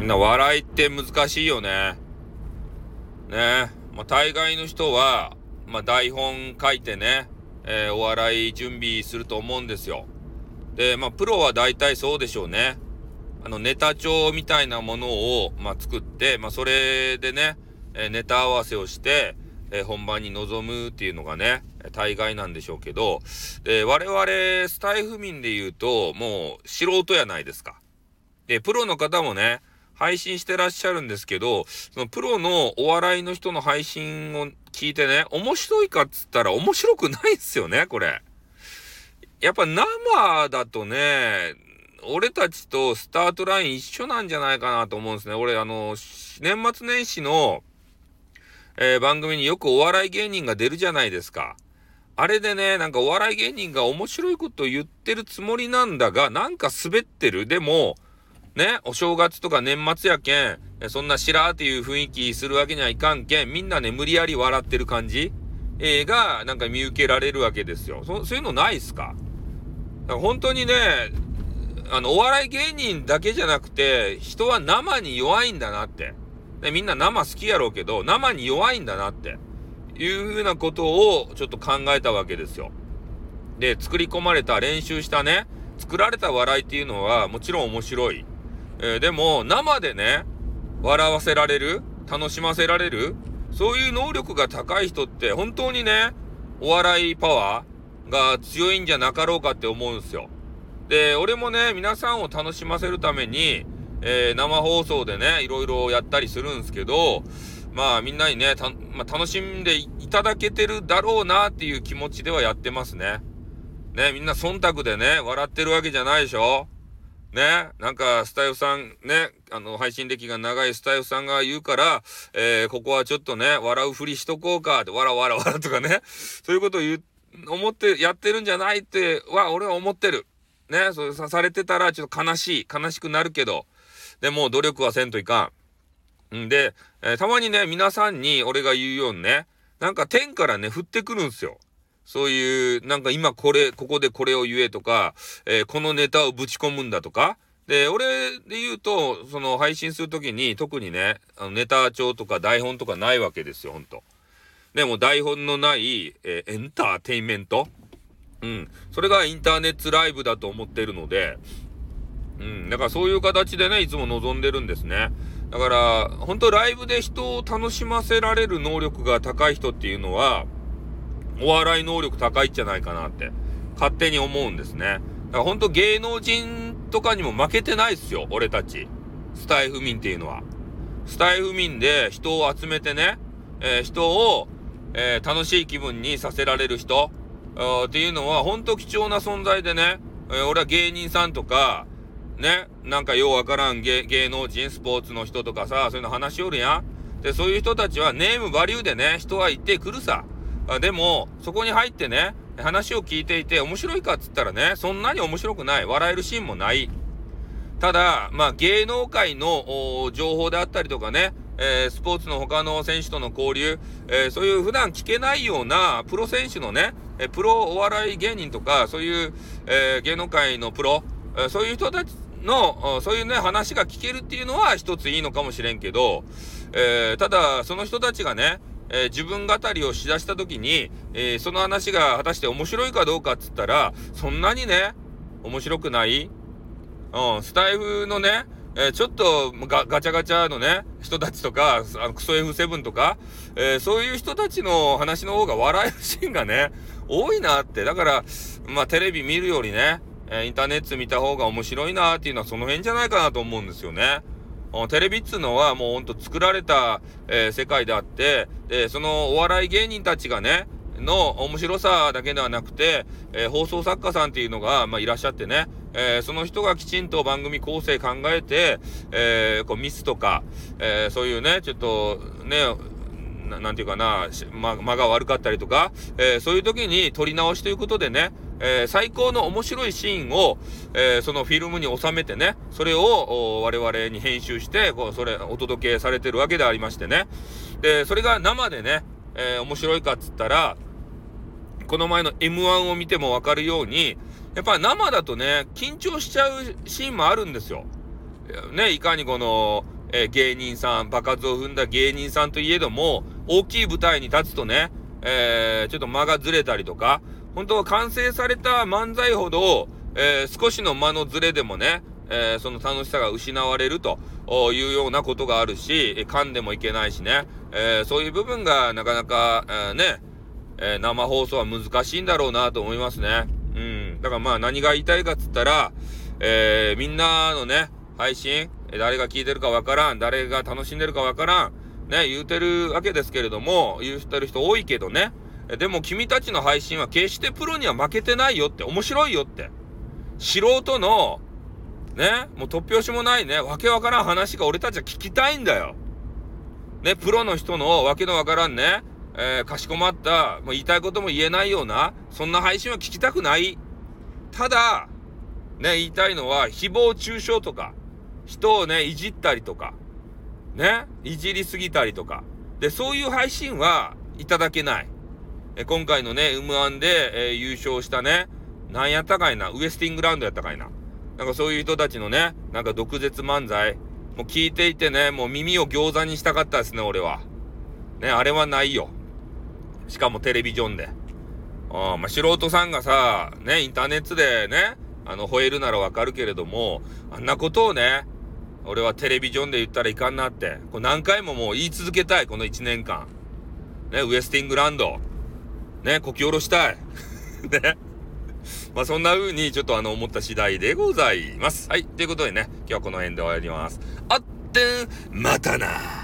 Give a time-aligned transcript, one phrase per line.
[0.00, 1.98] みんな笑いって難しいよね。
[3.28, 3.70] ね。
[3.92, 7.28] まあ、大概の人は、まあ、台本書いてね、
[7.64, 10.06] えー、お笑い準備すると思うんですよ。
[10.74, 12.78] で、まあ、プロは大体そうでしょうね。
[13.44, 17.58] あの、ネタ帳みたいなものを、まあ、作って、まあ、それでね、
[17.92, 19.36] えー、ネタ合わせをして、
[19.70, 21.62] えー、本番に臨むっていうのがね、
[21.92, 23.20] 大概なんでしょうけど、
[23.64, 27.82] で、我々、スタイフ民で言うと、もう、素人やないですか。
[28.46, 29.60] で、プロの方もね、
[30.00, 38.22] 配信してらっしゃるんですけど、そのプロのお笑いの人の配信を聞いてね、面白いかっつったら面白くないっすよね、これ。
[39.42, 41.54] やっぱ生だとね、
[42.02, 45.34] 俺たちとスタートライン一緒なんじゃないかなと思うんですね。
[45.34, 45.94] 俺、あの、
[46.40, 47.62] 年末年始の、
[48.78, 51.58] えー、番組によくお笑い芸人が出るじゃないですか。
[52.16, 57.46] あれでね、なんかお笑い芸人が面白いこと言ってるつもりなんだが、なんか滑ってる。
[57.46, 57.96] でも、
[58.54, 65.32] ね、お正月とか年末やけん、そんなしらーっていう雰囲気するわけにはいかんけん、みんなね、無理やり笑ってる感じ、
[65.78, 68.02] えー、が、なんか見受けられるわけですよ。
[68.04, 69.14] そそういうのないっすか？
[70.08, 70.74] 本当にね、
[71.90, 76.14] あの、お笑い芸人だけじゃなくて、人は生に弱いんだなって。
[76.60, 79.38] でみんな生好きやろうけど、生に弱いんだなって。
[79.96, 82.72] いうふうなことをちょっと考えたわけですよ。
[83.58, 88.24] で、作り込まれた練習したね、作られた笑いっていうのはもちろん面白い。
[88.82, 90.24] えー、でも、生でね、
[90.82, 93.14] 笑わせられる楽しませられる
[93.52, 96.12] そういう能力が高い人って本当にね、
[96.60, 100.28] お笑いパワーが強いんじゃなかろうかって思うんすよ。
[100.88, 103.66] で、俺もね、皆さんを楽しませるために、
[104.02, 107.22] えー、生放送でね、いろいろやったりするんすけど、
[107.72, 113.20] まあみんなにねた、まあ、楽しんでいただけてるだろうなっていう気持ちではやってますね。
[113.94, 116.68] ね、みんな忖度でね、笑ってるわけじゃないでしょ
[117.32, 126.00] ね、なんかスタイフさんね、あの、配信歴が長いスタイフさんが言うから、えー、ここはちょっとね、笑うふりしとこうかって、わらわらわらとかね、
[126.42, 127.02] そういうことを言う、
[127.48, 130.26] 思ってやってるんじゃないっては、俺は思ってる。
[130.68, 133.66] ね、そうされてたらちょっと悲しい、悲しくなるけど、
[134.20, 135.52] でも努力はせんといか
[136.32, 136.44] ん。
[136.44, 139.46] んで、えー、たまにね、皆さんに俺が言うようにね、
[139.78, 141.58] なんか天からね、降ってくるんすよ。
[142.10, 145.14] そういう、なんか今これ、ここでこれを言えとか、
[145.46, 147.38] えー、このネタをぶち込むんだとか。
[147.68, 154.02] で、俺で言うと、その配信するときに特にね、あのネタ帳とか台本とかないわけですよ、ほんと。
[154.74, 157.68] でも台本のない、えー、エンターテインメント。
[158.42, 158.68] うん。
[158.90, 161.38] それがインターネットライブだと思ってるので、
[162.40, 162.70] うん。
[162.70, 165.12] だからそういう形でね、いつも望んでるんですね。
[165.52, 170.44] だから、本当ライブで人を楽しませられる能力が高い人っていうのは、
[171.40, 173.30] お笑い能力高いんじゃないかなって、
[173.74, 175.00] 勝手に思うんですね。
[175.26, 178.88] だからほんと芸能人とかにも負けてないっすよ、俺たち。
[179.34, 180.42] スタイフ民っていうのは。
[181.06, 183.18] スタイフ民で人を集めてね、
[183.60, 184.48] えー、人を、
[184.94, 187.10] えー、楽しい気分にさせられる人、
[187.86, 189.98] っていうのは、ほんと貴重な存在でね、
[190.30, 191.86] えー、俺は芸人さんとか、
[192.38, 197.22] ね、なんかようわからん芸能人、スポーツの人とかさ、そういうの話しおるやん。
[197.22, 200.24] で、そういう人たちはネームバリューでね、人は行ってくるさ。
[200.70, 205.84] あでも、そこに入ってね、話を聞いていて面白いかっつったらね、そんなに面白くない。
[205.84, 206.88] 笑えるシーンもない。
[207.80, 219.34] ただ、まあ、芸能界の情報であったりとかね、えー、スポーツの他の選手との交流、えー、そういう普段聞けないようなプロ選手のね、えプロお笑い芸人とか、そういう、
[219.66, 221.02] えー、芸能界のプロ、
[221.48, 222.14] そういう人たち
[222.44, 226.22] の、そういうね、話が聞けるっていうのは一ついいのかもしれんけど、
[226.72, 228.60] えただ、その人たちがね、
[228.90, 234.94] えー、自分語りをしだした時に、えー、その話が果たして面白いかどうかっつったら、そんなにね、
[235.42, 236.30] 面白くない
[237.12, 238.44] うん、スタイフのね、
[238.76, 243.18] えー、ちょっとガチャガチャのね、人たちとか、あのクソ F7 とか、
[243.56, 246.70] えー、そういう人たちの話の方が笑えるシーンがね、
[247.08, 247.82] 多いなって。
[247.82, 248.24] だから、
[248.68, 254.22] まあテレビ見るよりね、えー、インターネット見た方が面白いなっていうのはその辺じゃないかなと思うんですよね。
[254.88, 260.66] テレビっつうのはもうほんと作られた、えー、世界であって、で、そのお笑い芸人たちがね、
[260.98, 268.78] の面白さだけではなくて、えー、放送作家さんっていうのが、まあ、いらっしゃってね、えー、その人がきちんと番組構成考えて、
[269.12, 270.42] え、こうミスとか、
[270.78, 272.58] えそういうね、ちょっとね、
[273.60, 278.30] なんていうかな、ま、間が悪かったりとか、えそういう時に撮り直しということでね、
[278.60, 280.58] えー、最高の面白いシーンを、
[280.94, 287.26] えー、そのフィルムに収めてね、それを我々に編集して、こう、それ、お届けされてるわけでありましてね。
[287.80, 289.02] で、それが生でね、
[289.34, 290.76] えー、面白いかっつったら、
[291.86, 294.16] この前の M1 を見てもわかるように、
[294.54, 297.84] やっぱ生だとね、緊張しちゃうシーンもあるんですよ。
[298.72, 304.90] ね、いかにこの、えー、芸人さん、爆発を踏んだ芸人さんといえども、大きい舞台に立つとね、
[305.22, 307.22] えー、ちょっと間がずれたりとか、
[307.54, 314.18] 本当は完成された漫才ほど、えー、少しの間のずれでもね、えー、その楽しさが失われると
[314.72, 320.22] いうようなことがあるし、噛んでもいけないしね、えー、そういう部分がなかなか、えー、ね、
[320.82, 323.46] え生放送は難しいんだろうなと思いますね。
[323.74, 324.20] うん。
[324.22, 325.92] だからまあ何が言いたいかっつったら、
[326.40, 331.72] えみんなのね、配信、誰が聞いてるかわからん、誰が楽しんでるかわからん、
[332.08, 335.32] ね、言うてるわけですけれども、言うてる人多いけどね、
[335.76, 339.70] でも君たちの配信は決してプロには負けてないよって、面白いよって。
[340.38, 341.40] 素人の、
[342.14, 345.94] ね、もう突拍子もないね、わけわからん話が俺たちは聞きたいんだよ。
[347.02, 349.02] ね、プロの人のわけのわからんね、
[349.34, 353.78] えー、かしこまった、もう言いたいことも言えないような、そんな配信は聞きたくない。
[354.50, 355.08] ただ、
[355.78, 357.94] ね、言いたいのは、誹謗中傷とか、
[358.44, 359.94] 人をね、いじったりとか、
[360.74, 362.42] ね、いじりすぎたりとか。
[362.80, 365.08] で、そういう配信はいただけない。
[365.76, 368.48] え今回のね、M1 で、えー、優勝したね、
[368.90, 370.88] なんやったかいな、ウエスティングラウンドやったかいな。
[371.38, 373.94] なんかそういう人たちのね、なんか毒舌漫才、
[374.36, 377.40] もう聞いていてね、もう耳を餃子にしたかったですね、俺は。
[378.20, 379.08] ね、あれはないよ。
[380.08, 381.08] しかもテレビジョンで。
[381.90, 388.26] あまあ、素人さんがさ、ね、インターネットでね、あの、吠えるならわかるけれども、あんなことをね、
[388.84, 393.28] 俺はテレビジョンで言ったらいかんなって、これ何回ももう言い続けたい、この1年間。
[394.10, 395.20] ね、ウエスティングランド。
[396.04, 396.96] ね、こき下ろしたい。
[397.70, 397.96] ね。
[398.94, 401.88] まあそんな風にちょっとあの思った次第でございます。
[401.88, 402.04] はい。
[402.04, 404.00] ということでね、今日はこの辺で終わります。
[404.28, 404.42] あっ
[404.72, 406.19] てん、またな